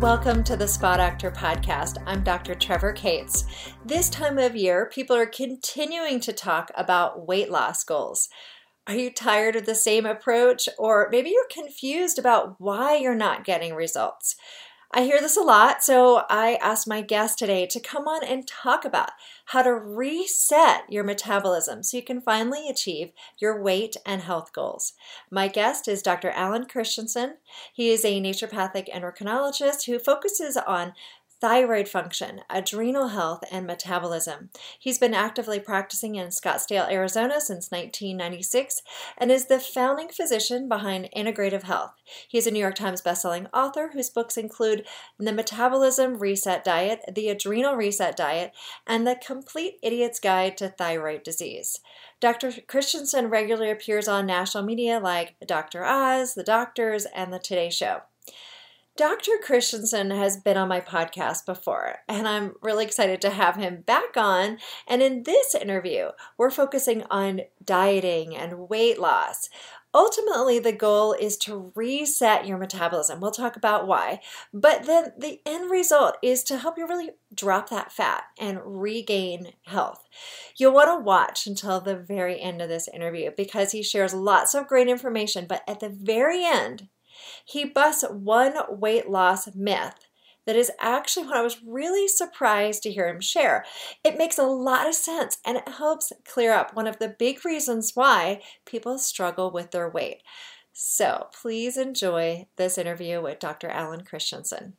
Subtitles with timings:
[0.00, 1.96] Welcome to the Spa Doctor podcast.
[2.06, 2.54] I'm Dr.
[2.54, 3.44] Trevor Cates.
[3.84, 8.28] This time of year, people are continuing to talk about weight loss goals.
[8.86, 13.44] Are you tired of the same approach, or maybe you're confused about why you're not
[13.44, 14.36] getting results?
[14.90, 18.46] I hear this a lot, so I asked my guest today to come on and
[18.46, 19.10] talk about
[19.44, 24.94] how to reset your metabolism so you can finally achieve your weight and health goals.
[25.30, 26.30] My guest is Dr.
[26.30, 27.36] Alan Christianson.
[27.70, 30.94] He is a naturopathic endocrinologist who focuses on
[31.40, 34.50] thyroid function, adrenal health, and metabolism.
[34.78, 38.82] He's been actively practicing in Scottsdale, Arizona since 1996
[39.16, 41.92] and is the founding physician behind Integrative Health.
[42.26, 44.86] He is a New York Times bestselling author whose books include
[45.18, 48.52] The Metabolism Reset Diet, The Adrenal Reset Diet,
[48.86, 51.80] and The Complete Idiot's Guide to Thyroid Disease.
[52.20, 52.52] Dr.
[52.66, 55.84] Christianson regularly appears on national media like Dr.
[55.84, 58.00] Oz, The Doctors, and The Today Show.
[58.98, 59.38] Dr.
[59.40, 64.16] Christianson has been on my podcast before, and I'm really excited to have him back
[64.16, 64.58] on.
[64.88, 69.50] And in this interview, we're focusing on dieting and weight loss.
[69.94, 73.20] Ultimately, the goal is to reset your metabolism.
[73.20, 74.18] We'll talk about why.
[74.52, 79.52] But then the end result is to help you really drop that fat and regain
[79.62, 80.02] health.
[80.56, 84.54] You'll want to watch until the very end of this interview because he shares lots
[84.54, 85.46] of great information.
[85.48, 86.88] But at the very end,
[87.48, 90.06] he busts one weight loss myth
[90.44, 93.64] that is actually what I was really surprised to hear him share.
[94.04, 97.46] It makes a lot of sense and it helps clear up one of the big
[97.46, 100.22] reasons why people struggle with their weight.
[100.74, 103.68] So please enjoy this interview with Dr.
[103.68, 104.74] Alan Christianson.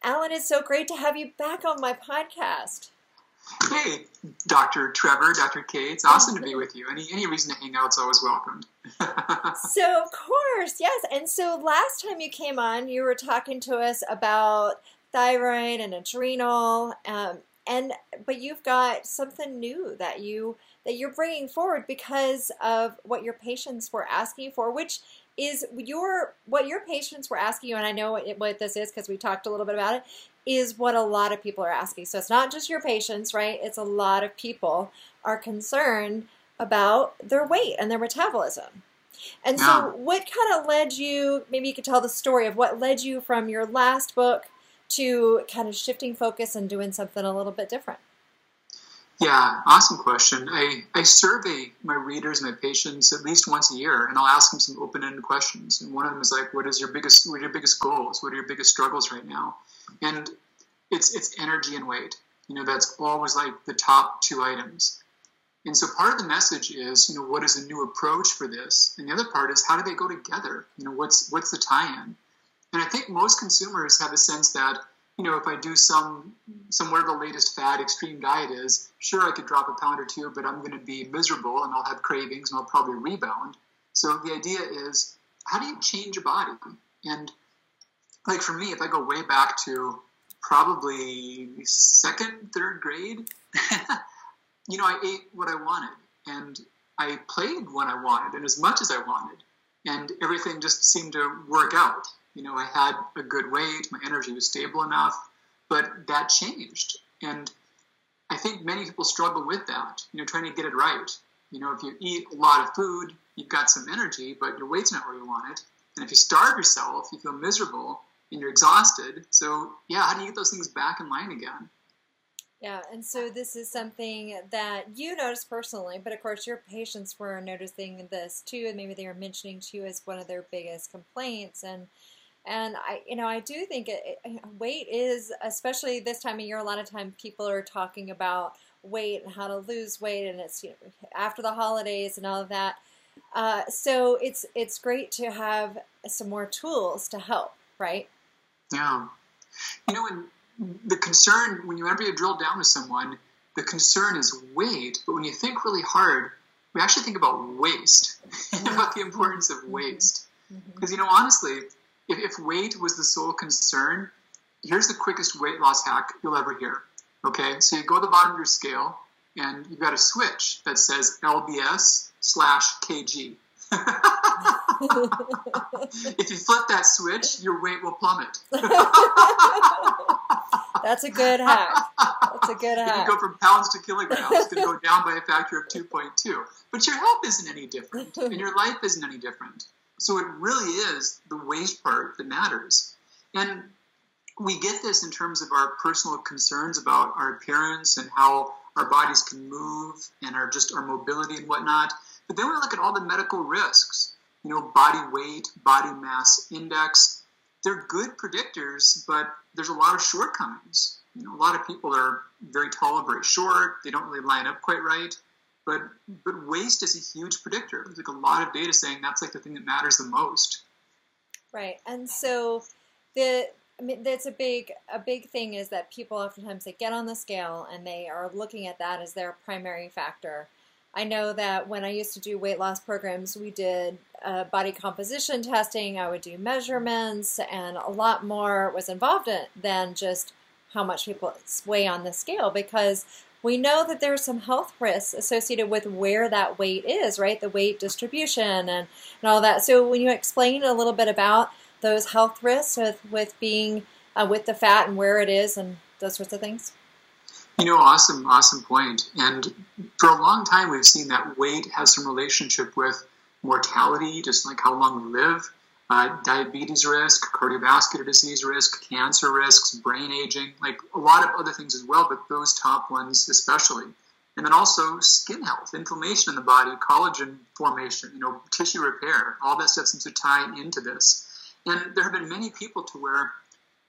[0.00, 2.90] Alan, it's so great to have you back on my podcast.
[3.70, 4.04] Hey,
[4.46, 4.90] Dr.
[4.92, 5.62] Trevor, Dr.
[5.62, 6.86] K, it's awesome to be with you.
[6.90, 8.66] Any any reason to hang out is always welcomed.
[9.70, 11.04] so, of course, yes.
[11.12, 14.80] And so, last time you came on, you were talking to us about
[15.12, 17.92] thyroid and adrenal, um, and
[18.26, 23.34] but you've got something new that you that you're bringing forward because of what your
[23.34, 25.00] patients were asking for, which
[25.36, 29.08] is your what your patients were asking you, and I know what this is because
[29.08, 30.04] we talked a little bit about it
[30.44, 32.06] is what a lot of people are asking.
[32.06, 33.58] So it's not just your patients, right?
[33.62, 34.90] It's a lot of people
[35.24, 36.26] are concerned
[36.58, 38.82] about their weight and their metabolism.
[39.44, 41.44] And so, what kind of led you?
[41.50, 44.46] Maybe you could tell the story of what led you from your last book
[44.90, 48.00] to kind of shifting focus and doing something a little bit different.
[49.20, 50.48] Yeah, awesome question.
[50.50, 54.50] I, I survey my readers, my patients, at least once a year, and I'll ask
[54.50, 55.80] them some open-ended questions.
[55.80, 57.28] And one of them is like, "What is your biggest?
[57.28, 58.22] What are your biggest goals?
[58.22, 59.56] What are your biggest struggles right now?"
[60.00, 60.28] And
[60.90, 62.16] it's it's energy and weight.
[62.48, 65.02] You know, that's always like the top two items.
[65.64, 68.48] And so part of the message is, you know, what is a new approach for
[68.48, 68.96] this?
[68.98, 70.66] And the other part is how do they go together?
[70.76, 72.16] You know, what's what's the tie-in?
[72.72, 74.78] And I think most consumers have a sense that
[75.18, 76.34] you know, if I do some
[76.70, 80.06] some whatever the latest fad extreme diet is, sure I could drop a pound or
[80.06, 83.56] two, but I'm going to be miserable and I'll have cravings and I'll probably rebound.
[83.92, 86.52] So the idea is, how do you change your body?
[87.04, 87.30] And
[88.26, 90.00] like for me, if I go way back to
[90.40, 93.28] probably second, third grade,
[94.68, 95.96] you know, I ate what I wanted
[96.26, 96.58] and
[96.98, 99.38] I played when I wanted and as much as I wanted,
[99.84, 102.06] and everything just seemed to work out.
[102.34, 105.16] You know, I had a good weight, my energy was stable enough,
[105.68, 106.98] but that changed.
[107.22, 107.50] And
[108.30, 111.10] I think many people struggle with that, you know, trying to get it right.
[111.50, 114.68] You know, if you eat a lot of food, you've got some energy, but your
[114.68, 115.64] weight's not where you want it.
[115.96, 118.00] And if you starve yourself, you feel miserable
[118.32, 119.26] and you're exhausted.
[119.30, 121.68] So, yeah, how do you get those things back in line again?
[122.62, 127.18] Yeah, and so this is something that you noticed personally, but of course your patients
[127.18, 130.46] were noticing this too, and maybe they were mentioning to you as one of their
[130.50, 131.64] biggest complaints.
[131.64, 131.88] And
[132.44, 134.20] and I, you know, I do think it,
[134.58, 138.54] weight is, especially this time of year, a lot of time people are talking about
[138.82, 142.40] weight and how to lose weight, and it's you know, after the holidays and all
[142.40, 142.76] of that.
[143.34, 148.08] Uh, so it's it's great to have some more tools to help, right?
[148.72, 149.06] Yeah,
[149.88, 153.18] you know, and the concern when you ever you drill down with someone,
[153.56, 156.30] the concern is weight, but when you think really hard,
[156.74, 158.16] we actually think about waist,
[158.62, 160.92] about the importance of waist, because mm-hmm.
[160.92, 161.60] you know, honestly
[162.08, 164.10] if, if weight was the sole concern,
[164.62, 166.82] here's the quickest weight loss hack you'll ever hear.
[167.24, 168.98] Okay, so you go to the bottom of your scale
[169.36, 173.34] and you've got a switch that says LBS slash KG.
[174.82, 178.38] if you flip that switch, your weight will plummet.
[180.82, 181.74] That's a good hack.
[181.98, 183.06] That's a good hack.
[183.06, 184.26] You go from pounds to kilograms.
[184.30, 186.44] It's going to go down by a factor of 2.2.
[186.72, 189.64] But your health isn't any different, and your life isn't any different.
[189.98, 192.94] So it really is the waist part that matters.
[193.34, 193.62] And
[194.40, 198.88] we get this in terms of our personal concerns about our appearance and how our
[198.88, 201.92] bodies can move and our just our mobility and whatnot.
[202.26, 204.11] But then we look at all the medical risks.
[204.44, 207.22] You know, body weight, body mass index.
[207.64, 210.98] They're good predictors, but there's a lot of shortcomings.
[211.14, 213.76] You know, a lot of people are very tall very short.
[213.84, 215.14] They don't really line up quite right.
[215.64, 215.82] But
[216.24, 217.82] but waist is a huge predictor.
[217.84, 220.62] There's like a lot of data saying that's like the thing that matters the most.
[221.52, 221.76] Right.
[221.86, 222.64] And so
[223.14, 223.48] the
[223.78, 227.06] I mean, that's a big a big thing is that people oftentimes they get on
[227.06, 230.48] the scale and they are looking at that as their primary factor.
[230.94, 234.72] I know that when I used to do weight loss programs, we did uh, body
[234.72, 235.98] composition testing.
[235.98, 240.32] I would do measurements, and a lot more was involved in than just
[240.74, 241.34] how much people
[241.66, 243.04] weigh on the scale because
[243.42, 247.40] we know that there's some health risks associated with where that weight is, right?
[247.40, 248.88] The weight distribution and, and
[249.24, 249.64] all that.
[249.64, 251.50] So when you explain a little bit about
[251.80, 253.84] those health risks with, with being
[254.14, 256.72] uh, with the fat and where it is and those sorts of things?
[257.62, 259.08] You know, awesome, awesome point.
[259.14, 259.46] And
[259.96, 263.06] for a long time, we've seen that weight has some relationship with
[263.44, 265.48] mortality, just like how long we live,
[265.88, 271.52] uh, diabetes risk, cardiovascular disease risk, cancer risks, brain aging, like a lot of other
[271.52, 273.84] things as well, but those top ones especially.
[274.36, 279.36] And then also skin health, inflammation in the body, collagen formation, you know, tissue repair,
[279.40, 281.28] all that stuff seems to tie into this.
[281.64, 283.30] And there have been many people to where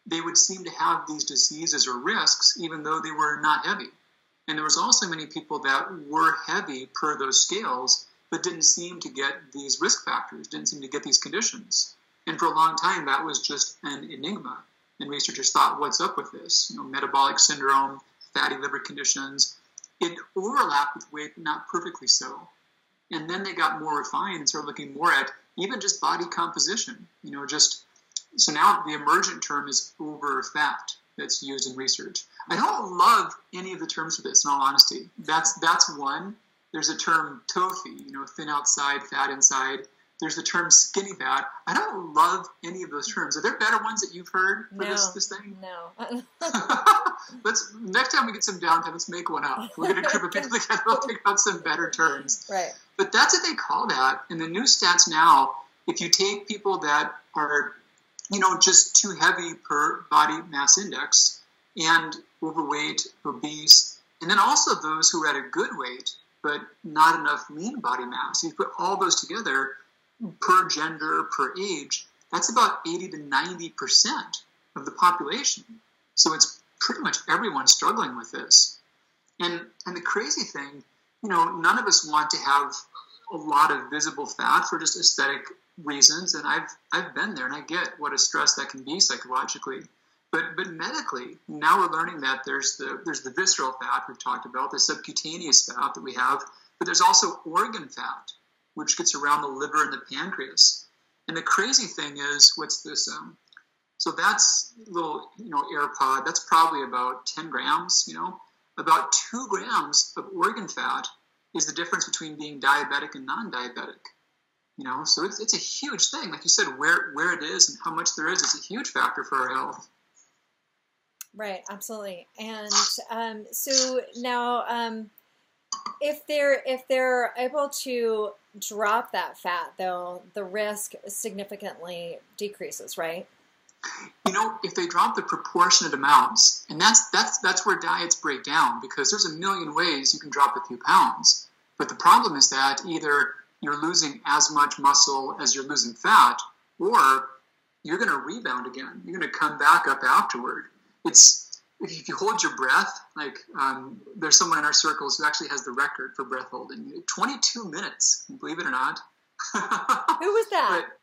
[0.05, 3.89] they would seem to have these diseases or risks even though they were not heavy.
[4.47, 8.99] And there was also many people that were heavy per those scales, but didn't seem
[8.99, 11.95] to get these risk factors, didn't seem to get these conditions.
[12.27, 14.57] And for a long time, that was just an enigma.
[14.99, 16.69] And researchers thought, what's up with this?
[16.69, 18.01] You know, metabolic syndrome,
[18.33, 19.55] fatty liver conditions.
[20.01, 22.47] It overlapped with weight, but not perfectly so.
[23.11, 27.07] And then they got more refined and started looking more at even just body composition.
[27.23, 27.83] You know, just
[28.37, 32.21] so now the emergent term is over fat that's used in research.
[32.49, 35.09] I don't love any of the terms for this, in all honesty.
[35.19, 36.35] That's that's one.
[36.71, 39.79] There's a term TOFI, you know, thin outside, fat inside.
[40.19, 41.45] There's the term skinny fat.
[41.67, 43.35] I don't love any of those terms.
[43.37, 45.57] Are there better ones that you've heard for no, this this thing?
[45.61, 45.91] No.
[47.43, 49.71] let's next time we get some downtime, let's make one up.
[49.77, 50.81] We're gonna group of people together.
[50.85, 52.47] We'll pick out some better terms.
[52.49, 52.71] Right.
[52.97, 54.21] But that's what they call that.
[54.29, 55.55] And the new stats now,
[55.87, 57.73] if you take people that are,
[58.33, 61.41] you know, just too heavy per body mass index
[61.77, 67.19] and overweight, obese, and then also those who are at a good weight but not
[67.19, 69.71] enough lean body mass, you put all those together
[70.41, 74.11] per gender, per age, that's about 80 to 90%
[74.75, 75.63] of the population.
[76.15, 78.77] So it's pretty much everyone struggling with this.
[79.39, 80.83] And, and the crazy thing
[81.23, 82.75] you know, none of us want to have
[83.31, 85.45] a lot of visible fat for just aesthetic
[85.83, 88.99] reasons, and I've I've been there, and I get what a stress that can be
[88.99, 89.81] psychologically.
[90.31, 94.45] But but medically, now we're learning that there's the there's the visceral fat we've talked
[94.45, 96.43] about, the subcutaneous fat that we have,
[96.79, 98.31] but there's also organ fat,
[98.75, 100.85] which gets around the liver and the pancreas.
[101.27, 103.07] And the crazy thing is, what's this?
[103.07, 103.37] Um,
[103.97, 106.25] so that's little, you know, AirPod.
[106.25, 108.41] That's probably about 10 grams, you know
[108.77, 111.07] about two grams of organ fat
[111.55, 113.99] is the difference between being diabetic and non-diabetic.
[114.77, 116.31] You know, so it's, it's a huge thing.
[116.31, 118.89] Like you said, where where it is and how much there is is a huge
[118.89, 119.87] factor for our health.
[121.35, 122.27] Right, absolutely.
[122.39, 122.71] And
[123.09, 125.09] um, so now, um,
[126.01, 133.27] if they're if they're able to drop that fat, though, the risk significantly decreases, right?
[134.25, 138.43] You know, if they drop the proportionate amounts, and that's that's that's where diets break
[138.43, 141.47] down because there's a million ways you can drop a few pounds.
[141.77, 146.37] But the problem is that either you're losing as much muscle as you're losing fat,
[146.79, 147.29] or
[147.83, 149.01] you're going to rebound again.
[149.05, 150.65] You're going to come back up afterward.
[151.05, 155.49] It's if you hold your breath, like um, there's someone in our circles who actually
[155.49, 158.25] has the record for breath holding, 22 minutes.
[158.39, 158.99] Believe it or not.
[159.53, 159.59] Who
[160.31, 160.85] was that?
[160.85, 160.97] But,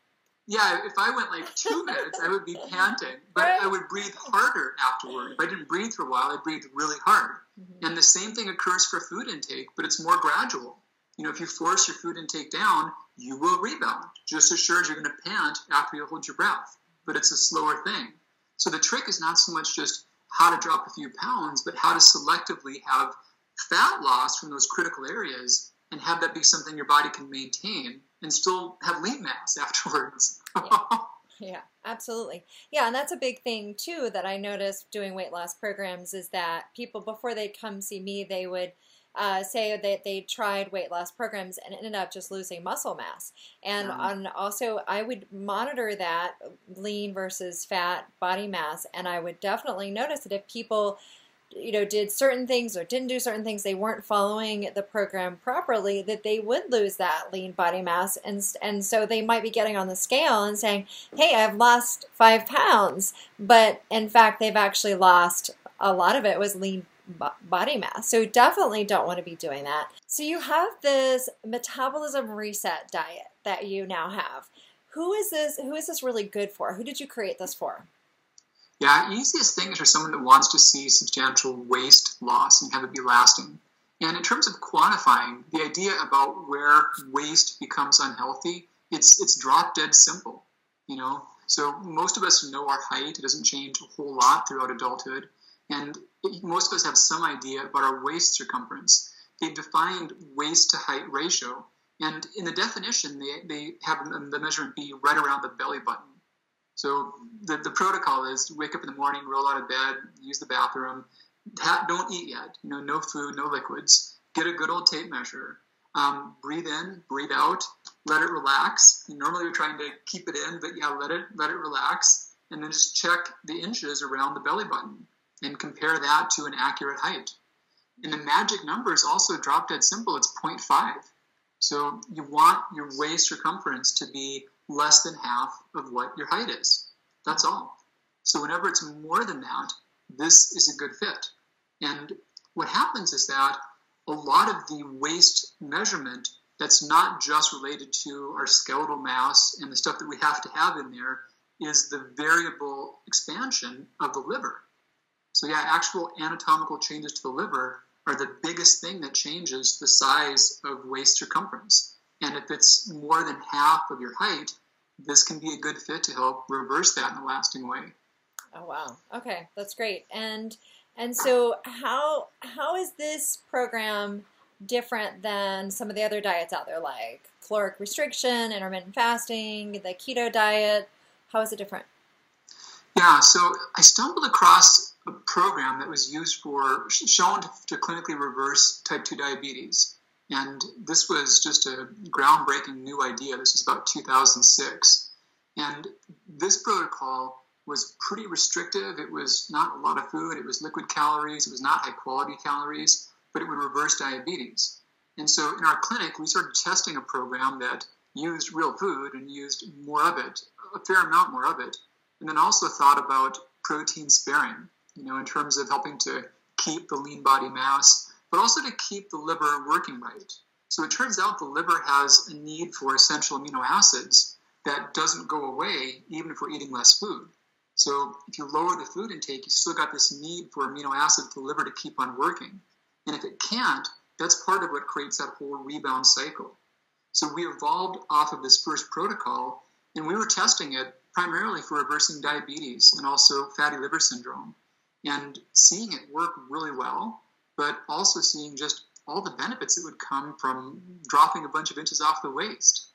[0.51, 4.13] yeah, if I went like two minutes, I would be panting, but I would breathe
[4.17, 5.31] harder afterward.
[5.31, 7.37] If I didn't breathe for a while, I breathed really hard.
[7.57, 7.85] Mm-hmm.
[7.85, 10.75] And the same thing occurs for food intake, but it's more gradual.
[11.17, 14.81] You know, if you force your food intake down, you will rebound, just as sure
[14.81, 16.75] as you're going to pant after you hold your breath.
[17.05, 18.11] But it's a slower thing.
[18.57, 20.05] So the trick is not so much just
[20.37, 23.13] how to drop a few pounds, but how to selectively have
[23.69, 28.01] fat loss from those critical areas and have that be something your body can maintain
[28.21, 30.41] and still have lean mass afterwards.
[30.55, 30.79] yeah.
[31.39, 32.45] Yeah, absolutely.
[32.71, 36.29] Yeah, and that's a big thing too that I noticed doing weight loss programs is
[36.29, 38.73] that people before they come see me, they would
[39.15, 43.33] uh, say that they tried weight loss programs and ended up just losing muscle mass.
[43.63, 43.99] And Mhm.
[43.99, 46.35] on also, I would monitor that
[46.67, 50.99] lean versus fat body mass, and I would definitely notice that if people
[51.55, 55.37] you know did certain things or didn't do certain things they weren't following the program
[55.43, 58.17] properly that they would lose that lean body mass.
[58.17, 62.05] And and so they might be getting on the scale and saying hey i've lost
[62.13, 63.13] five pounds.
[63.39, 66.85] But in fact they've actually lost a lot of it was lean
[67.49, 68.07] body mass.
[68.07, 69.89] So definitely don't want to be doing that.
[70.07, 74.49] So you have this metabolism reset diet that you now have.
[74.91, 76.73] Who is this who is this really good for?
[76.73, 77.85] Who did you create this for
[78.81, 82.83] Yeah, easiest thing is for someone that wants to see substantial waist loss and have
[82.83, 83.59] it be lasting.
[84.01, 89.75] And in terms of quantifying, the idea about where waist becomes unhealthy, it's it's drop
[89.75, 90.45] dead simple.
[90.87, 94.47] You know, so most of us know our height; it doesn't change a whole lot
[94.47, 95.29] throughout adulthood,
[95.69, 99.13] and it, most of us have some idea about our waist circumference.
[99.39, 101.67] They've defined waist to height ratio,
[101.99, 106.10] and in the definition, they they have the measurement be right around the belly button.
[106.81, 110.39] So the, the protocol is wake up in the morning, roll out of bed, use
[110.39, 111.05] the bathroom,
[111.59, 114.17] ha- don't eat yet, you know, no food, no liquids.
[114.33, 115.59] Get a good old tape measure.
[115.93, 117.63] Um, breathe in, breathe out,
[118.07, 119.03] let it relax.
[119.07, 122.63] Normally we're trying to keep it in, but yeah, let it let it relax, and
[122.63, 125.05] then just check the inches around the belly button
[125.43, 127.29] and compare that to an accurate height.
[128.03, 130.15] And the magic number is also drop dead simple.
[130.15, 130.93] It's 0.5.
[131.59, 136.49] So you want your waist circumference to be less than half of what your height
[136.49, 136.91] is.
[137.25, 137.77] That's all.
[138.23, 139.73] So whenever it's more than that,
[140.09, 141.29] this is a good fit.
[141.81, 142.13] And
[142.53, 143.57] what happens is that
[144.07, 146.27] a lot of the waist measurement
[146.59, 150.49] that's not just related to our skeletal mass and the stuff that we have to
[150.49, 151.21] have in there
[151.61, 154.61] is the variable expansion of the liver.
[155.33, 159.87] So yeah, actual anatomical changes to the liver are the biggest thing that changes the
[159.87, 161.97] size of waist circumference.
[162.21, 164.51] And if it's more than half of your height,
[165.05, 167.81] this can be a good fit to help reverse that in a lasting way.
[168.53, 168.97] Oh wow.
[169.13, 170.05] Okay, that's great.
[170.11, 170.55] And
[170.97, 174.25] and so how how is this program
[174.65, 179.93] different than some of the other diets out there like caloric restriction, intermittent fasting, the
[179.93, 180.89] keto diet?
[181.31, 181.85] How is it different?
[182.97, 183.39] Yeah, so
[183.77, 189.05] I stumbled across a program that was used for shown to, to clinically reverse type
[189.05, 189.95] 2 diabetes.
[190.31, 193.37] And this was just a groundbreaking new idea.
[193.37, 195.11] This was about 2006.
[195.57, 195.87] And
[196.27, 198.97] this protocol was pretty restrictive.
[198.97, 201.91] It was not a lot of food, it was liquid calories, it was not high
[201.91, 204.81] quality calories, but it would reverse diabetes.
[205.17, 207.85] And so in our clinic, we started testing a program that
[208.15, 210.41] used real food and used more of it,
[210.73, 211.77] a fair amount more of it,
[212.19, 216.23] and then also thought about protein sparing, you know, in terms of helping to
[216.57, 220.31] keep the lean body mass, but also to keep the liver working right.
[220.69, 225.27] So it turns out the liver has a need for essential amino acids that doesn't
[225.27, 227.27] go away even if we're eating less food.
[227.75, 231.33] So if you lower the food intake, you still got this need for amino acids
[231.33, 232.61] for the liver to keep on working.
[233.07, 233.87] And if it can't,
[234.19, 236.57] that's part of what creates that whole rebound cycle.
[237.11, 239.63] So we evolved off of this first protocol,
[239.95, 244.55] and we were testing it primarily for reversing diabetes and also fatty liver syndrome,
[245.03, 247.21] and seeing it work really well,
[247.61, 251.77] but also seeing just all the benefits that would come from dropping a bunch of
[251.77, 252.87] inches off the waist.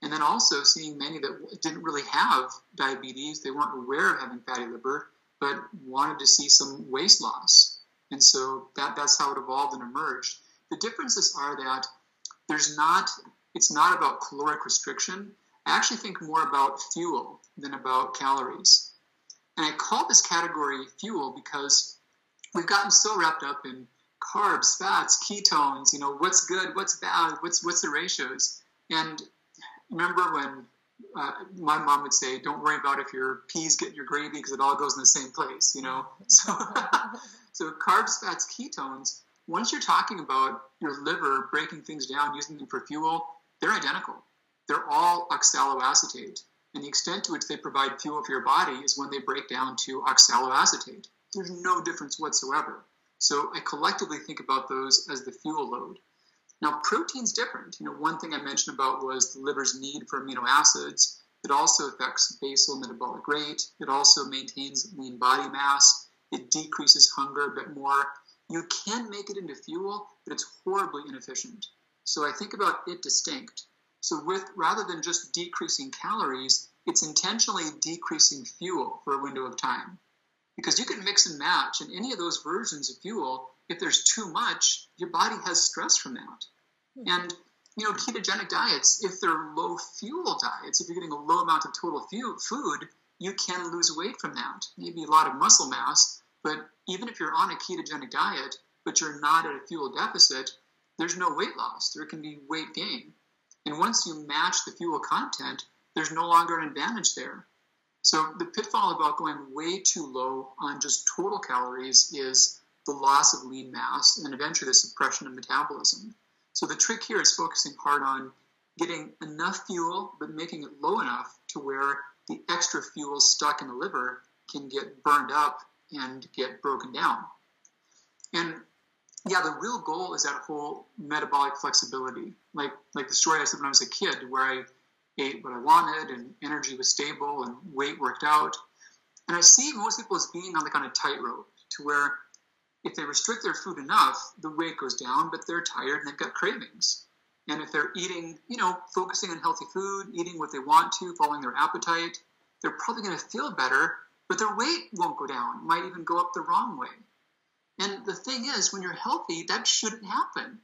[0.00, 4.40] And then also seeing many that didn't really have diabetes, they weren't aware of having
[4.46, 5.10] fatty liver,
[5.42, 7.80] but wanted to see some waist loss.
[8.10, 10.38] And so that, that's how it evolved and emerged.
[10.70, 11.86] The differences are that
[12.48, 13.10] there's not,
[13.54, 15.32] it's not about caloric restriction.
[15.66, 18.90] I actually think more about fuel than about calories.
[19.58, 21.98] And I call this category fuel because
[22.54, 23.86] we've gotten so wrapped up in
[24.24, 28.62] carbs, fats, ketones, you know, what's good, what's bad, what's what's the ratios.
[28.90, 29.20] And
[29.90, 30.66] remember when
[31.16, 34.52] uh, my mom would say, "Don't worry about if your peas get your gravy because
[34.52, 36.06] it all goes in the same place," you know.
[36.28, 36.52] So,
[37.52, 39.20] so carbs, fats, ketones.
[39.46, 43.26] Once you're talking about your liver breaking things down, using them for fuel,
[43.60, 44.14] they're identical.
[44.68, 46.42] They're all oxaloacetate,
[46.74, 49.48] and the extent to which they provide fuel for your body is when they break
[49.48, 51.06] down to oxaloacetate.
[51.34, 52.84] There's no difference whatsoever.
[53.24, 55.98] So I collectively think about those as the fuel load.
[56.60, 57.80] Now, protein's different.
[57.80, 61.22] You know, one thing I mentioned about was the liver's need for amino acids.
[61.42, 63.62] It also affects basal metabolic rate.
[63.80, 66.06] It also maintains lean body mass.
[66.32, 68.12] It decreases hunger a bit more.
[68.50, 71.64] You can make it into fuel, but it's horribly inefficient.
[72.04, 73.64] So I think about it distinct.
[74.02, 79.56] So with rather than just decreasing calories, it's intentionally decreasing fuel for a window of
[79.56, 79.98] time.
[80.56, 83.50] Because you can mix and match in any of those versions of fuel.
[83.68, 86.44] If there's too much, your body has stress from that.
[86.96, 87.08] Hmm.
[87.08, 87.34] And
[87.76, 91.64] you know, ketogenic diets, if they're low fuel diets, if you're getting a low amount
[91.64, 94.66] of total fuel, food, you can lose weight from that.
[94.78, 99.00] Maybe a lot of muscle mass, but even if you're on a ketogenic diet, but
[99.00, 100.50] you're not at a fuel deficit,
[100.98, 101.92] there's no weight loss.
[101.92, 103.14] There can be weight gain.
[103.66, 107.46] And once you match the fuel content, there's no longer an advantage there.
[108.04, 113.32] So the pitfall about going way too low on just total calories is the loss
[113.32, 116.14] of lean mass and eventually the suppression of metabolism.
[116.52, 118.30] So the trick here is focusing hard on
[118.78, 123.68] getting enough fuel, but making it low enough to where the extra fuel stuck in
[123.68, 124.20] the liver
[124.52, 127.24] can get burned up and get broken down.
[128.34, 128.54] And
[129.26, 132.34] yeah, the real goal is that whole metabolic flexibility.
[132.52, 134.64] Like like the story I said when I was a kid, where I
[135.18, 138.56] ate what I wanted and energy was stable and weight worked out.
[139.28, 142.14] And I see most people as being on the kind of tightrope to where
[142.84, 146.16] if they restrict their food enough, the weight goes down, but they're tired and they've
[146.16, 147.06] got cravings.
[147.48, 151.14] And if they're eating, you know, focusing on healthy food, eating what they want to,
[151.16, 152.18] following their appetite,
[152.62, 153.96] they're probably going to feel better,
[154.28, 155.66] but their weight won't go down.
[155.66, 156.88] Might even go up the wrong way.
[157.78, 160.60] And the thing is, when you're healthy, that shouldn't happen.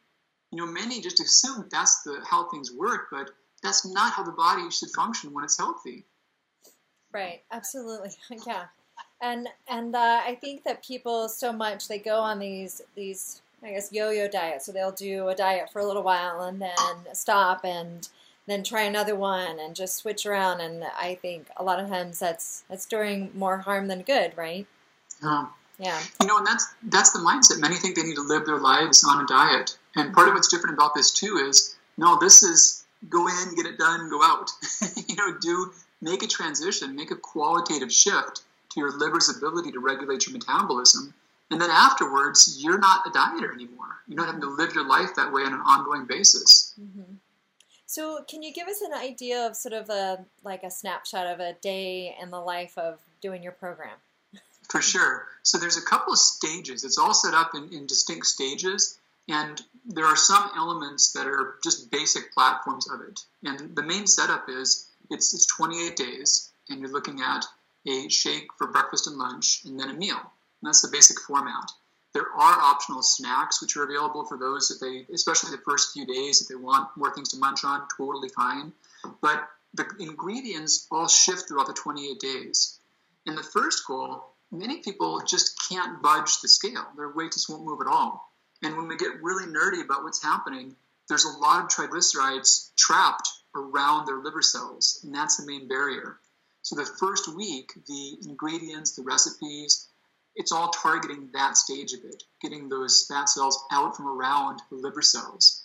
[0.53, 3.31] You know, many just assume that's the how things work, but
[3.63, 6.05] that's not how the body should function when it's healthy.
[7.13, 7.43] Right.
[7.51, 8.11] Absolutely.
[8.47, 8.65] Yeah
[9.23, 13.73] and and uh, I think that people so much they go on these these I
[13.73, 14.67] guess yo-yo diets.
[14.67, 18.09] So they'll do a diet for a little while and then stop and
[18.47, 20.61] then try another one and just switch around.
[20.61, 24.67] And I think a lot of times that's that's doing more harm than good, right?
[25.23, 25.47] Yeah.
[25.79, 26.01] Yeah.
[26.21, 27.61] You know, and that's that's the mindset.
[27.61, 30.49] Many think they need to live their lives on a diet, and part of what's
[30.49, 34.51] different about this too is no, this is go in, get it done, go out.
[35.09, 39.81] you know, do make a transition, make a qualitative shift to your liver's ability to
[39.81, 41.15] regulate your metabolism.
[41.51, 43.89] And then afterwards, you're not a dieter anymore.
[44.07, 46.75] You're not having to live your life that way on an ongoing basis.
[46.81, 47.15] Mm-hmm.
[47.87, 51.41] So, can you give us an idea of sort of a like a snapshot of
[51.41, 53.97] a day in the life of doing your program?
[54.69, 55.27] For sure.
[55.43, 56.85] So, there's a couple of stages.
[56.85, 59.00] It's all set up in, in distinct stages,
[59.31, 63.21] and there are some elements that are just basic platforms of it.
[63.45, 67.45] And the main setup is it's, it's 28 days, and you're looking at
[67.87, 70.19] a shake for breakfast and lunch, and then a meal.
[70.19, 71.71] And that's the basic format.
[72.13, 76.05] There are optional snacks which are available for those if they, especially the first few
[76.05, 78.73] days, if they want more things to munch on, totally fine.
[79.21, 82.79] But the ingredients all shift throughout the 28 days.
[83.27, 86.87] In the first goal, many people just can't budge the scale.
[86.97, 88.30] Their weight just won't move at all.
[88.63, 90.77] And when we get really nerdy about what's happening,
[91.09, 96.19] there's a lot of triglycerides trapped around their liver cells, and that's the main barrier.
[96.63, 99.89] So the first week, the ingredients, the recipes,
[100.37, 104.77] it's all targeting that stage of it, getting those fat cells out from around the
[104.77, 105.65] liver cells.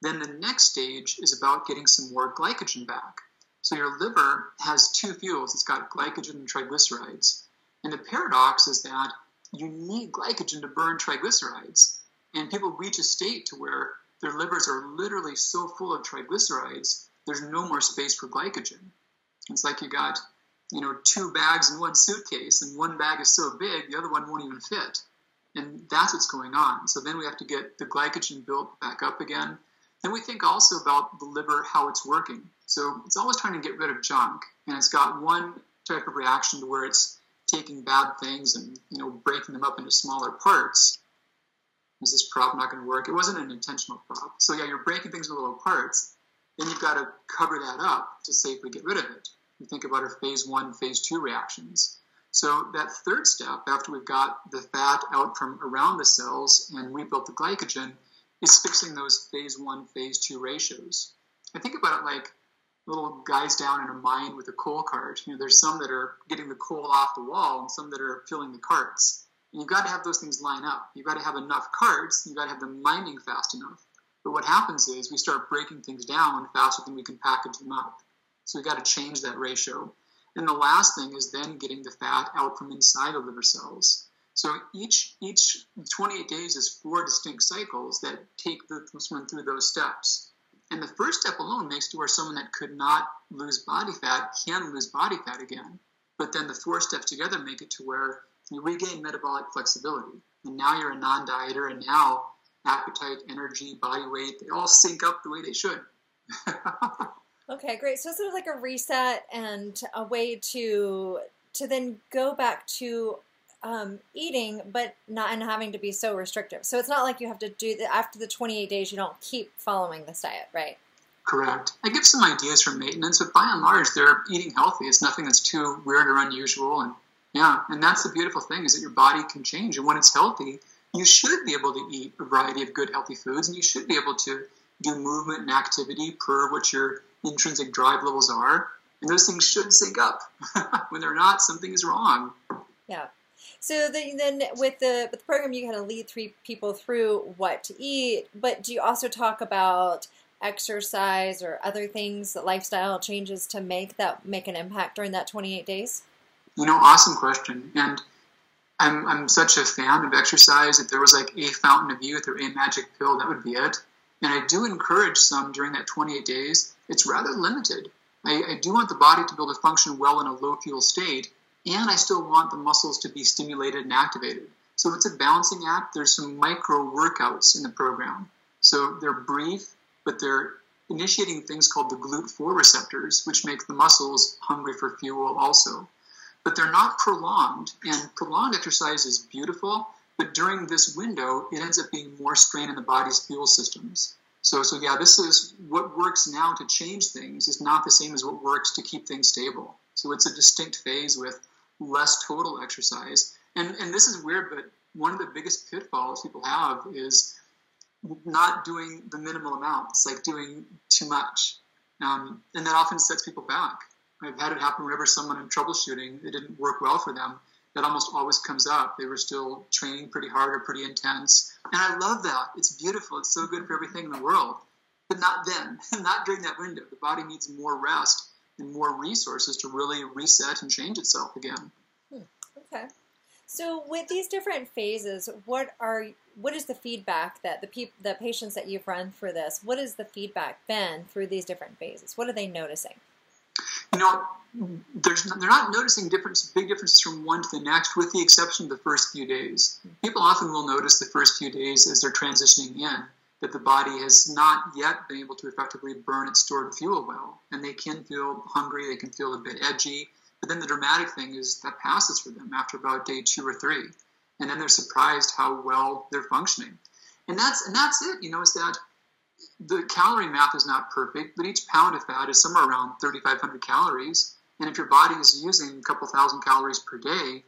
[0.00, 3.18] Then the next stage is about getting some more glycogen back.
[3.62, 7.42] So your liver has two fuels it's got glycogen and triglycerides.
[7.84, 9.12] And the paradox is that
[9.52, 11.97] you need glycogen to burn triglycerides.
[12.38, 13.90] And people reach a state to where
[14.22, 18.78] their livers are literally so full of triglycerides, there's no more space for glycogen.
[19.50, 20.20] It's like you got,
[20.70, 24.08] you know, two bags in one suitcase, and one bag is so big, the other
[24.08, 25.02] one won't even fit.
[25.56, 26.86] And that's what's going on.
[26.86, 29.58] So then we have to get the glycogen built back up again.
[30.04, 32.42] Then we think also about the liver, how it's working.
[32.66, 35.54] So it's always trying to get rid of junk, and it's got one
[35.88, 39.80] type of reaction to where it's taking bad things and you know breaking them up
[39.80, 40.98] into smaller parts.
[42.02, 43.08] Is this prop not going to work?
[43.08, 44.34] It wasn't an intentional prop.
[44.38, 46.16] So yeah, you're breaking things into little parts.
[46.58, 49.28] Then you've got to cover that up to safely get rid of it
[49.60, 51.98] we think about our phase one, phase two reactions.
[52.30, 56.94] So that third step, after we've got the fat out from around the cells and
[56.94, 57.92] rebuilt the glycogen,
[58.42, 61.14] is fixing those phase one, phase two ratios.
[61.54, 62.30] I think about it like
[62.86, 65.22] little guys down in a mine with a coal cart.
[65.26, 68.00] You know, there's some that are getting the coal off the wall and some that
[68.00, 69.26] are filling the carts.
[69.52, 70.90] You've got to have those things line up.
[70.94, 72.24] You've got to have enough cards.
[72.26, 73.84] you've got to have them mining fast enough.
[74.24, 77.72] But what happens is we start breaking things down faster than we can package them
[77.72, 78.02] up.
[78.44, 79.94] So we've got to change that ratio.
[80.36, 84.06] And the last thing is then getting the fat out from inside the liver cells.
[84.34, 89.68] So each each 28 days is four distinct cycles that take the someone through those
[89.68, 90.30] steps.
[90.70, 94.36] And the first step alone makes to where someone that could not lose body fat
[94.46, 95.80] can lose body fat again.
[96.18, 100.18] But then the four steps together make it to where you regain metabolic flexibility.
[100.44, 102.24] And now you're a non-dieter, and now
[102.66, 105.80] appetite, energy, body weight, they all sync up the way they should.
[107.50, 107.98] okay, great.
[107.98, 111.20] So it's sort of like a reset and a way to
[111.54, 113.18] to then go back to
[113.62, 116.64] um, eating, but not and having to be so restrictive.
[116.64, 118.92] So it's not like you have to do the, after the 28 days.
[118.92, 120.76] You don't keep following this diet, right?
[121.26, 121.72] Correct.
[121.84, 124.86] I give some ideas for maintenance, but by and large, they're eating healthy.
[124.86, 126.94] It's nothing that's too weird or unusual, and
[127.34, 130.12] yeah, and that's the beautiful thing is that your body can change, and when it's
[130.12, 130.58] healthy,
[130.94, 133.86] you should be able to eat a variety of good, healthy foods, and you should
[133.86, 134.44] be able to
[134.80, 138.68] do movement and activity per what your intrinsic drive levels are,
[139.02, 140.20] and those things should sync up.
[140.90, 142.32] when they're not, something is wrong.
[142.88, 143.06] Yeah.
[143.60, 147.34] So the, then with the with the program, you kind of lead three people through
[147.36, 150.06] what to eat, but do you also talk about
[150.40, 155.66] exercise or other things, lifestyle changes to make that make an impact during that 28
[155.66, 156.02] days?
[156.58, 157.70] You know, awesome question.
[157.76, 158.02] And
[158.80, 160.80] I'm, I'm such a fan of exercise.
[160.80, 163.52] If there was like a fountain of youth or a magic pill, that would be
[163.52, 163.76] it.
[164.22, 166.74] And I do encourage some during that 28 days.
[166.88, 167.92] It's rather limited.
[168.26, 170.56] I, I do want the body to be able to function well in a low
[170.56, 171.30] fuel state,
[171.64, 174.48] and I still want the muscles to be stimulated and activated.
[174.74, 175.94] So it's a balancing act.
[175.94, 178.28] There's some micro workouts in the program.
[178.62, 180.54] So they're brief, but they're
[180.90, 185.86] initiating things called the GLUT4 receptors, which make the muscles hungry for fuel also.
[186.48, 191.78] But they're not prolonged, and prolonged exercise is beautiful, but during this window, it ends
[191.78, 194.14] up being more strain in the body's fuel systems.
[194.40, 198.14] So, so yeah, this is what works now to change things is not the same
[198.14, 199.76] as what works to keep things stable.
[199.92, 201.38] So it's a distinct phase with
[201.80, 203.36] less total exercise.
[203.54, 207.38] And, and this is weird, but one of the biggest pitfalls people have is
[208.24, 211.56] not doing the minimal amounts, like doing too much.
[212.00, 213.80] Um, and that often sets people back.
[214.22, 217.38] I've had it happen whenever someone in troubleshooting, it didn't work well for them
[217.74, 218.96] that almost always comes up.
[218.98, 221.56] They were still training pretty hard or pretty intense.
[221.72, 222.46] And I love that.
[222.56, 223.18] It's beautiful.
[223.18, 224.56] It's so good for everything in the world.
[225.08, 226.82] But not then, not during that window.
[226.90, 228.28] The body needs more rest
[228.58, 231.70] and more resources to really reset and change itself again.
[232.12, 232.22] Hmm.
[232.58, 232.86] Okay.
[233.46, 238.14] So with these different phases, what are what is the feedback that the people the
[238.14, 242.16] patients that you've run through this, what has the feedback been through these different phases?
[242.16, 242.94] What are they noticing?
[243.92, 244.22] You know,
[244.94, 248.66] there's they're not noticing difference, big differences from one to the next, with the exception
[248.66, 249.80] of the first few days.
[250.02, 253.04] People often will notice the first few days as they're transitioning in
[253.40, 257.40] that the body has not yet been able to effectively burn its stored fuel well,
[257.52, 260.08] and they can feel hungry, they can feel a bit edgy.
[260.40, 263.54] But then the dramatic thing is that passes for them after about day two or
[263.54, 263.84] three,
[264.40, 266.78] and then they're surprised how well they're functioning.
[267.28, 268.22] And that's and that's it.
[268.22, 268.78] You know, is that
[269.60, 273.60] the calorie math is not perfect, but each pound of fat is somewhere around 3,500
[273.60, 274.34] calories.
[274.60, 277.44] And if your body is using a couple thousand calories per day,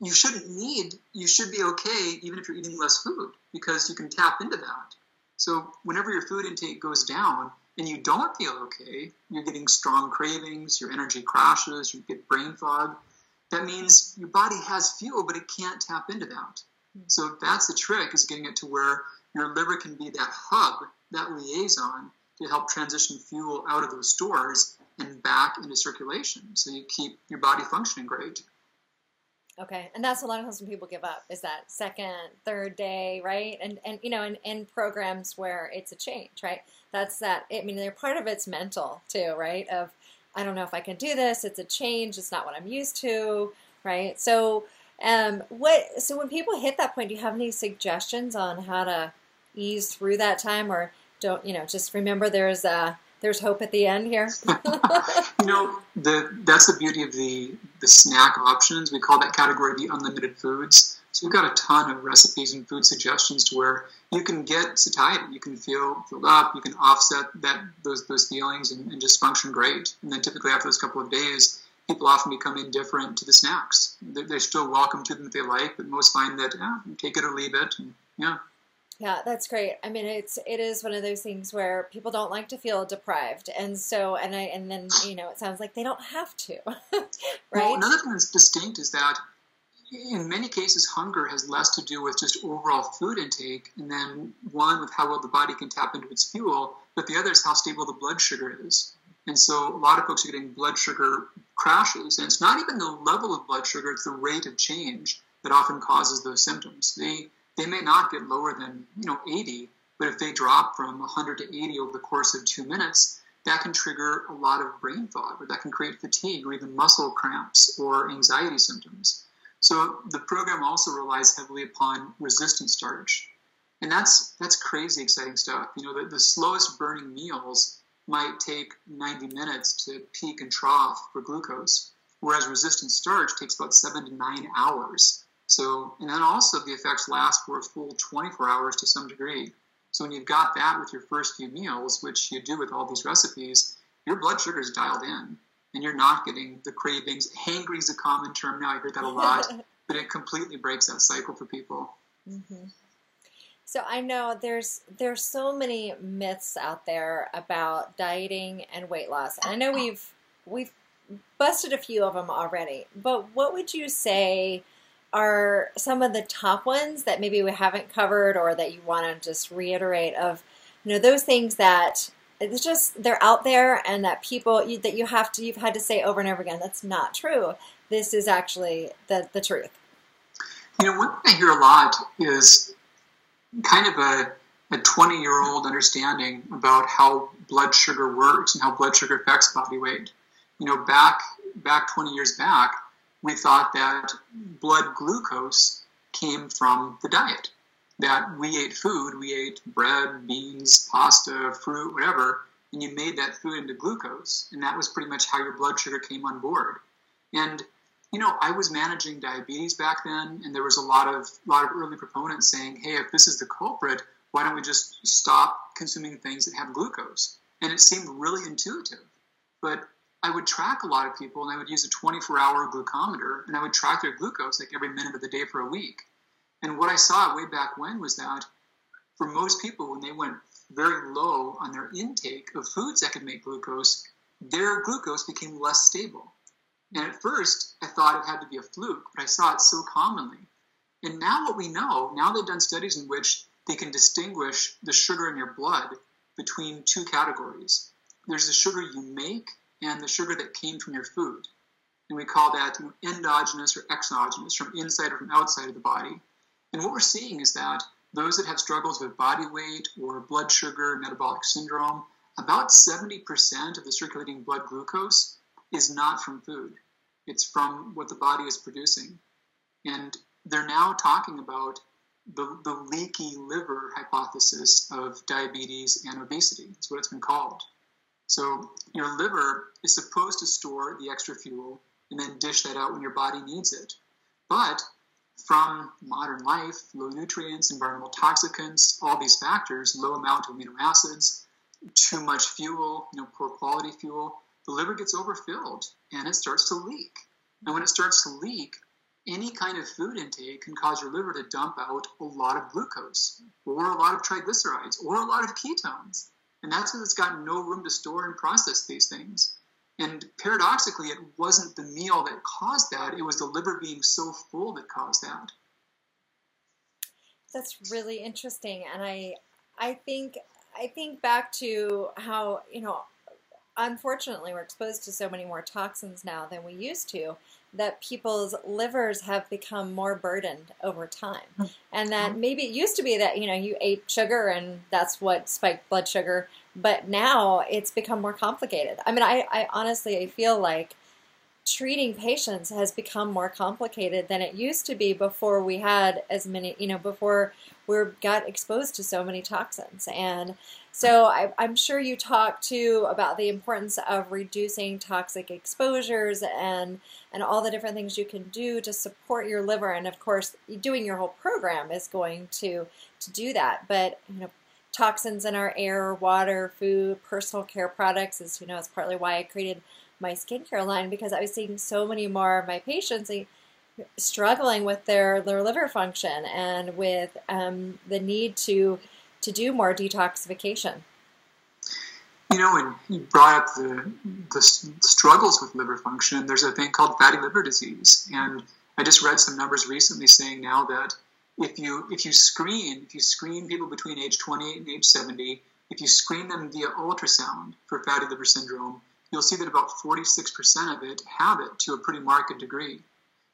[0.00, 3.94] you shouldn't need, you should be okay even if you're eating less food because you
[3.94, 4.94] can tap into that.
[5.36, 10.10] So whenever your food intake goes down and you don't feel okay, you're getting strong
[10.10, 12.96] cravings, your energy crashes, you get brain fog.
[13.50, 16.62] That means your body has fuel, but it can't tap into that.
[16.96, 17.02] Hmm.
[17.06, 19.02] So that's the trick is getting it to where
[19.34, 24.10] your liver can be that hub, that liaison to help transition fuel out of those
[24.10, 28.42] stores and back into circulation so you keep your body functioning great.
[29.60, 32.14] Okay, and that's a lot of times when people give up is that second,
[32.44, 33.58] third day, right?
[33.62, 36.60] And and you know, in, in programs where it's a change, right?
[36.90, 37.44] That's that.
[37.52, 39.68] I mean, they're part of it's mental too, right?
[39.68, 39.90] Of
[40.34, 41.44] I don't know if I can do this.
[41.44, 42.16] It's a change.
[42.16, 43.52] It's not what I'm used to,
[43.84, 44.18] right?
[44.18, 44.64] So,
[45.02, 46.02] um, what?
[46.02, 49.12] So when people hit that point, do you have any suggestions on how to
[49.54, 51.64] ease through that time, or don't you know?
[51.66, 54.28] Just remember, there's a there's hope at the end here.
[55.40, 58.92] you know, the, that's the beauty of the, the snack options.
[58.92, 61.00] We call that category the unlimited foods.
[61.12, 64.78] So we've got a ton of recipes and food suggestions to where you can get
[64.78, 69.00] satiety, you can feel filled up, you can offset that those those feelings and, and
[69.00, 69.94] just function great.
[70.02, 73.96] And then typically after those couple of days, people often become indifferent to the snacks.
[74.00, 77.18] They're, they're still welcome to them if they like, but most find that yeah, take
[77.18, 77.74] it or leave it.
[77.78, 78.38] And, yeah.
[79.02, 79.78] Yeah, that's great.
[79.82, 82.84] I mean, it's it is one of those things where people don't like to feel
[82.84, 86.36] deprived, and so and I and then you know it sounds like they don't have
[86.36, 86.58] to,
[86.92, 87.04] right?
[87.50, 89.18] Well, another thing that's distinct is that
[89.90, 94.34] in many cases hunger has less to do with just overall food intake, and then
[94.52, 97.44] one with how well the body can tap into its fuel, but the other is
[97.44, 98.92] how stable the blood sugar is.
[99.26, 102.78] And so a lot of folks are getting blood sugar crashes, and it's not even
[102.78, 106.94] the level of blood sugar; it's the rate of change that often causes those symptoms.
[106.94, 110.98] They they may not get lower than you know 80, but if they drop from
[110.98, 114.80] 100 to 80 over the course of two minutes, that can trigger a lot of
[114.80, 119.24] brain fog, or that can create fatigue, or even muscle cramps or anxiety symptoms.
[119.60, 123.28] So the program also relies heavily upon resistant starch,
[123.80, 125.68] and that's that's crazy exciting stuff.
[125.76, 131.08] You know, the, the slowest burning meals might take 90 minutes to peak and trough
[131.12, 135.21] for glucose, whereas resistant starch takes about seven to nine hours.
[135.52, 139.52] So, and then also the effects last for a full 24 hours to some degree.
[139.90, 142.86] So when you've got that with your first few meals, which you do with all
[142.86, 145.36] these recipes, your blood sugar is dialed in,
[145.74, 147.30] and you're not getting the cravings.
[147.34, 148.70] Hangry is a common term now.
[148.70, 149.46] I hear that a lot,
[149.88, 151.92] but it completely breaks that cycle for people.
[152.26, 152.64] Mm-hmm.
[153.66, 159.38] So I know there's there's so many myths out there about dieting and weight loss.
[159.44, 160.02] And I know we've
[160.46, 160.72] we've
[161.38, 162.86] busted a few of them already.
[162.96, 164.62] But what would you say
[165.12, 169.06] are some of the top ones that maybe we haven't covered or that you want
[169.06, 170.42] to just reiterate of
[170.84, 174.94] you know those things that it's just they're out there and that people you, that
[174.94, 177.54] you have to you've had to say over and over again that's not true.
[177.88, 179.70] This is actually the, the truth.
[180.80, 182.74] You know one thing i hear a lot is
[183.62, 184.32] kind of a,
[184.74, 189.52] a 20 year old understanding about how blood sugar works and how blood sugar affects
[189.52, 190.10] body weight.
[190.58, 191.20] You know back
[191.56, 192.72] back 20 years back
[193.22, 194.12] we thought that
[194.60, 195.82] blood glucose
[196.12, 197.50] came from the diet.
[197.98, 203.36] That we ate food, we ate bread, beans, pasta, fruit, whatever, and you made that
[203.36, 204.48] food into glucose.
[204.52, 206.76] And that was pretty much how your blood sugar came on board.
[207.32, 207.62] And
[208.12, 211.64] you know, I was managing diabetes back then, and there was a lot of lot
[211.64, 215.74] of early proponents saying, "Hey, if this is the culprit, why don't we just stop
[215.76, 219.06] consuming things that have glucose?" And it seemed really intuitive,
[219.62, 219.88] but
[220.22, 223.46] I would track a lot of people and I would use a 24 hour glucometer
[223.46, 226.02] and I would track their glucose like every minute of the day for a week.
[226.62, 228.44] And what I saw way back when was that
[229.16, 230.36] for most people, when they went
[230.70, 234.06] very low on their intake of foods that could make glucose,
[234.40, 236.32] their glucose became less stable.
[236.94, 239.60] And at first, I thought it had to be a fluke, but I saw it
[239.60, 240.48] so commonly.
[241.02, 244.92] And now, what we know, now they've done studies in which they can distinguish the
[244.92, 245.90] sugar in your blood
[246.36, 247.90] between two categories.
[248.26, 249.48] There's the sugar you make,
[249.82, 251.46] and the sugar that came from your food.
[252.08, 256.20] And we call that endogenous or exogenous, from inside or from outside of the body.
[256.72, 257.82] And what we're seeing is that
[258.14, 262.04] those that have struggles with body weight or blood sugar, metabolic syndrome,
[262.38, 265.38] about 70% of the circulating blood glucose
[265.72, 266.74] is not from food.
[267.26, 269.18] It's from what the body is producing.
[269.84, 271.78] And they're now talking about
[272.34, 276.68] the, the leaky liver hypothesis of diabetes and obesity.
[276.68, 277.62] That's what it's been called.
[278.32, 282.92] So your liver is supposed to store the extra fuel and then dish that out
[282.92, 283.92] when your body needs it.
[284.48, 284.80] But
[285.46, 291.46] from modern life, low nutrients, environmental toxicants, all these factors, low amount of amino acids,
[291.94, 296.70] too much fuel, you know, poor quality fuel, the liver gets overfilled and it starts
[296.70, 297.14] to leak.
[297.66, 298.76] And when it starts to leak,
[299.28, 302.70] any kind of food intake can cause your liver to dump out a lot of
[302.70, 306.30] glucose or a lot of triglycerides or a lot of ketones.
[306.62, 309.58] And that's because it's got no room to store and process these things.
[309.98, 314.32] And paradoxically, it wasn't the meal that caused that, it was the liver being so
[314.32, 315.50] full that caused that.
[317.52, 318.84] That's really interesting.
[318.92, 319.34] And I
[319.78, 320.38] I think
[320.76, 323.02] I think back to how, you know,
[323.76, 327.36] unfortunately we're exposed to so many more toxins now than we used to
[327.74, 331.40] that people's livers have become more burdened over time.
[331.58, 331.72] Mm-hmm.
[331.92, 335.20] And that maybe it used to be that, you know, you ate sugar and that's
[335.20, 338.98] what spiked blood sugar, but now it's become more complicated.
[339.06, 340.94] I mean, I, I honestly I feel like
[341.64, 346.46] treating patients has become more complicated than it used to be before we had as
[346.46, 347.52] many, you know, before
[347.86, 350.08] we got exposed to so many toxins.
[350.12, 350.56] And
[350.90, 357.00] so I, am sure you talked too about the importance of reducing toxic exposures and
[357.32, 359.92] and all the different things you can do to support your liver.
[359.92, 362.86] And of course, doing your whole program is going to
[363.20, 363.84] to do that.
[363.88, 364.50] But you know,
[364.92, 369.38] toxins in our air, water, food, personal care products is you know is partly why
[369.38, 369.80] I created
[370.22, 373.30] my skincare line because I was seeing so many more of my patients
[374.16, 378.98] struggling with their their liver function and with um, the need to
[379.42, 381.02] to do more detoxification?
[382.50, 384.12] You know, when you brought up the,
[384.52, 384.60] the
[385.00, 388.28] struggles with liver function, there's a thing called fatty liver disease.
[388.32, 388.62] And
[388.98, 391.14] I just read some numbers recently saying now that
[391.58, 395.62] if you if you screen if you screen people between age 28 and age 70,
[395.90, 399.00] if you screen them via ultrasound for fatty liver syndrome,
[399.32, 403.00] you'll see that about 46% of it have it to a pretty marked degree.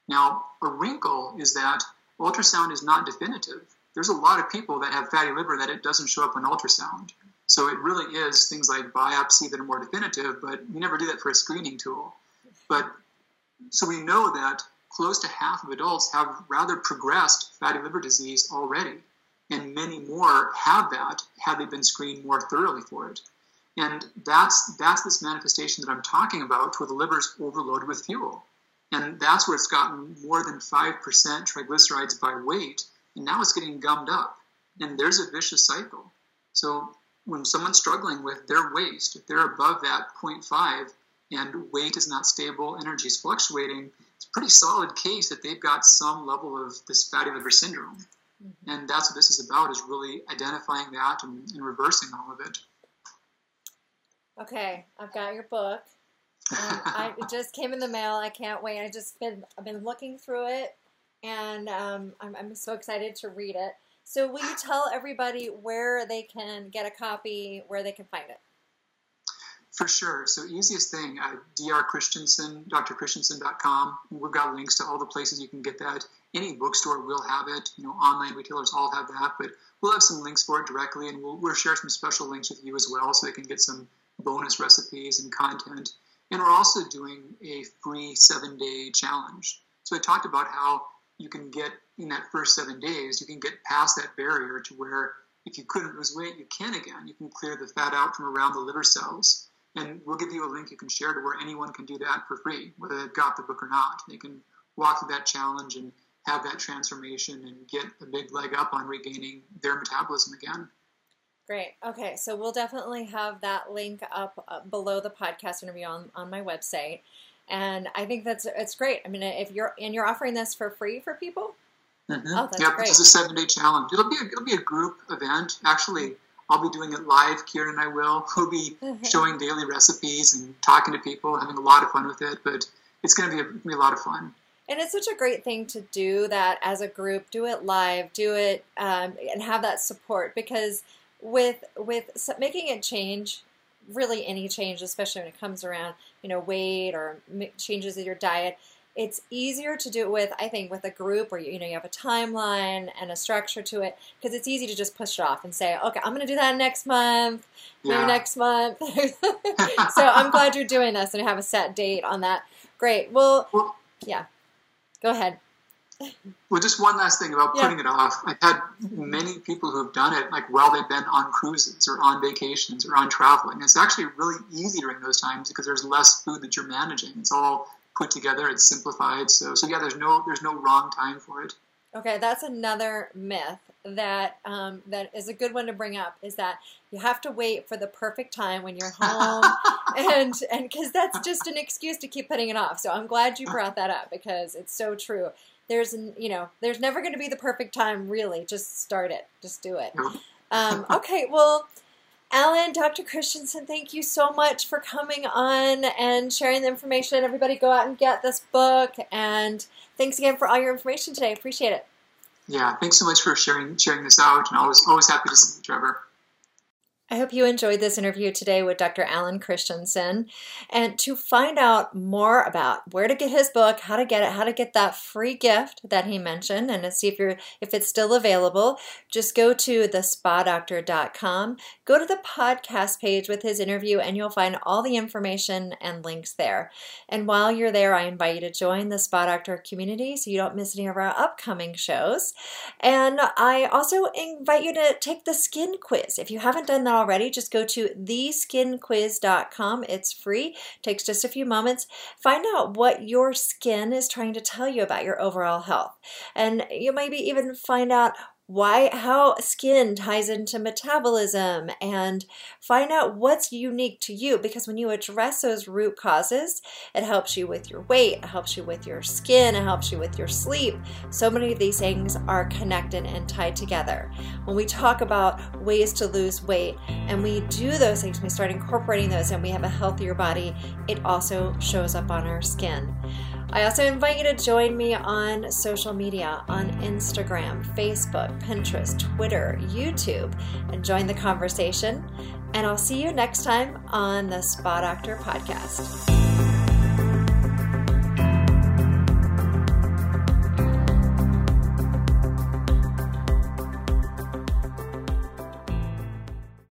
[0.09, 1.81] Now, a wrinkle is that
[2.21, 3.63] ultrasound is not definitive
[3.99, 6.45] there's a lot of people that have fatty liver that it doesn't show up on
[6.45, 7.11] ultrasound.
[7.47, 11.07] So it really is things like biopsy that are more definitive, but we never do
[11.07, 12.15] that for a screening tool.
[12.69, 12.87] But
[13.71, 18.49] so we know that close to half of adults have rather progressed fatty liver disease
[18.53, 18.99] already,
[19.51, 23.21] and many more have that had they been screened more thoroughly for it.
[23.79, 28.43] And that's that's this manifestation that I'm talking about, where the liver's overloaded with fuel,
[28.91, 32.83] and that's where it's gotten more than five percent triglycerides by weight,
[33.15, 34.37] and now it's getting gummed up,
[34.81, 36.13] and there's a vicious cycle.
[36.55, 36.91] So
[37.25, 40.91] when someone's struggling with their waist, if they're above that 0.5
[41.31, 45.61] and weight is not stable, energy is fluctuating, it's a pretty solid case that they've
[45.61, 47.99] got some level of this fatty liver syndrome.
[48.43, 48.71] Mm-hmm.
[48.71, 52.41] And that's what this is about, is really identifying that and, and reversing all of
[52.41, 52.59] it.
[54.41, 55.83] Okay, I've got your book.
[56.53, 58.15] Um, I, it just came in the mail.
[58.15, 58.81] I can't wait.
[58.81, 60.77] I just been I've been looking through it,
[61.23, 63.73] and um, I'm, I'm so excited to read it.
[64.05, 68.25] So, will you tell everybody where they can get a copy, where they can find
[68.31, 68.41] it?
[69.73, 70.25] For sure.
[70.27, 71.85] So, easiest thing, uh, Dr.
[71.85, 73.99] Christianson, drchristianson.com.
[74.11, 76.05] We've got links to all the places you can get that.
[76.35, 77.71] Any bookstore will have it.
[77.77, 79.51] You know, online retailers all have that, but
[79.83, 82.65] we'll have some links for it directly, and we'll, we'll share some special links with
[82.65, 83.89] you as well, so they can get some
[84.19, 85.91] bonus recipes and content.
[86.31, 89.63] And we're also doing a free seven-day challenge.
[89.85, 90.83] So, I talked about how
[91.19, 94.75] you can get in that first seven days, you can get past that barrier to
[94.75, 95.13] where
[95.47, 97.07] if you couldn't lose weight, you can again.
[97.07, 99.49] You can clear the fat out from around the liver cells.
[99.77, 102.25] And we'll give you a link you can share to where anyone can do that
[102.27, 104.03] for free, whether they've got the book or not.
[104.09, 104.41] They can
[104.77, 105.93] walk through that challenge and
[106.27, 110.69] have that transformation and get a big leg up on regaining their metabolism again.
[111.49, 111.75] Great.
[111.85, 116.31] Okay, so we'll definitely have that link up uh, below the podcast interview on, on
[116.31, 117.01] my website
[117.51, 119.01] and I think that's it's great.
[119.05, 121.55] I mean, if you're and you're offering this for free for people.
[122.11, 122.27] Mm-hmm.
[122.29, 122.89] Oh, that's great.
[122.89, 123.91] it's a seven day challenge.
[123.93, 125.59] It'll be a, it'll be a group event.
[125.65, 126.13] Actually,
[126.49, 127.45] I'll be doing it live.
[127.47, 128.27] Kieran and I will.
[128.37, 132.23] We'll be showing daily recipes and talking to people, having a lot of fun with
[132.23, 132.39] it.
[132.45, 132.65] But
[133.03, 134.35] it's going to be a, be a lot of fun.
[134.71, 137.31] And it's such a great thing to do that as a group.
[137.31, 138.13] Do it live.
[138.13, 140.83] Do it um, and have that support because
[141.21, 142.05] with with
[142.39, 143.43] making a change
[143.93, 147.21] really any change, especially when it comes around, you know, weight or
[147.57, 148.59] changes in your diet,
[148.97, 151.67] it's easier to do it with, I think, with a group where you, you know
[151.67, 155.19] you have a timeline and a structure to it because it's easy to just push
[155.19, 157.47] it off and say, okay, I'm going to do that next month,
[157.85, 158.07] yeah.
[158.07, 158.79] next month.
[158.81, 162.43] so I'm glad you're doing this and have a set date on that.
[162.77, 163.13] Great.
[163.13, 164.25] Well, well yeah.
[165.01, 165.39] Go ahead.
[166.49, 167.85] Well, just one last thing about putting yeah.
[167.85, 168.23] it off.
[168.25, 172.23] I've had many people who've done it like while they've been on cruises or on
[172.23, 173.59] vacations or on traveling.
[173.63, 177.11] It's actually really easy during those times because there's less food that you're managing.
[177.19, 178.49] It's all put together.
[178.49, 179.31] It's simplified.
[179.31, 181.55] So, so yeah, there's no there's no wrong time for it.
[181.95, 186.17] Okay, that's another myth that um, that is a good one to bring up.
[186.23, 186.61] Is that
[186.93, 189.45] you have to wait for the perfect time when you're home,
[189.97, 192.79] and and because that's just an excuse to keep putting it off.
[192.79, 195.31] So I'm glad you brought that up because it's so true
[195.69, 198.45] there's you know there's never going to be the perfect time really.
[198.45, 199.27] Just start it.
[199.43, 199.93] Just do it.
[200.51, 201.69] Um, okay well
[202.31, 207.25] alan dr christianson thank you so much for coming on and sharing the information.
[207.25, 208.95] Everybody go out and get this book.
[209.11, 209.65] And
[209.97, 211.33] thanks again for all your information today.
[211.33, 211.87] Appreciate it.
[212.47, 214.51] Yeah thanks so much for sharing sharing this out.
[214.51, 216.01] And always always happy to see you trevor
[217.11, 219.03] I hope you enjoyed this interview today with Dr.
[219.03, 220.27] Alan Christianson.
[220.69, 224.33] And to find out more about where to get his book, how to get it,
[224.33, 227.73] how to get that free gift that he mentioned, and to see if you're if
[227.73, 228.79] it's still available,
[229.11, 234.59] just go to thespadoctor.com, go to the podcast page with his interview, and you'll find
[234.65, 236.71] all the information and links there.
[237.09, 240.37] And while you're there, I invite you to join the Spa Doctor community so you
[240.37, 242.35] don't miss any of our upcoming shows.
[242.81, 246.19] And I also invite you to take the skin quiz.
[246.19, 249.85] If you haven't done that already, just go to theskinquiz.com.
[249.89, 251.87] It's free, takes just a few moments.
[252.23, 255.97] Find out what your skin is trying to tell you about your overall health.
[256.35, 258.13] And you maybe even find out
[258.49, 262.25] why how skin ties into metabolism and
[262.63, 266.63] find out what's unique to you because when you address those root causes
[266.95, 269.99] it helps you with your weight it helps you with your skin it helps you
[269.99, 270.75] with your sleep.
[271.11, 274.11] So many of these things are connected and tied together.
[274.47, 278.51] When we talk about ways to lose weight and we do those things we start
[278.51, 280.55] incorporating those and we have a healthier body
[280.89, 282.95] it also shows up on our skin
[283.51, 289.59] I also invite you to join me on social media on Instagram, Facebook, Pinterest, Twitter,
[289.69, 290.39] YouTube,
[290.71, 292.05] and join the conversation.
[292.55, 296.28] And I'll see you next time on the Spa Doctor Podcast.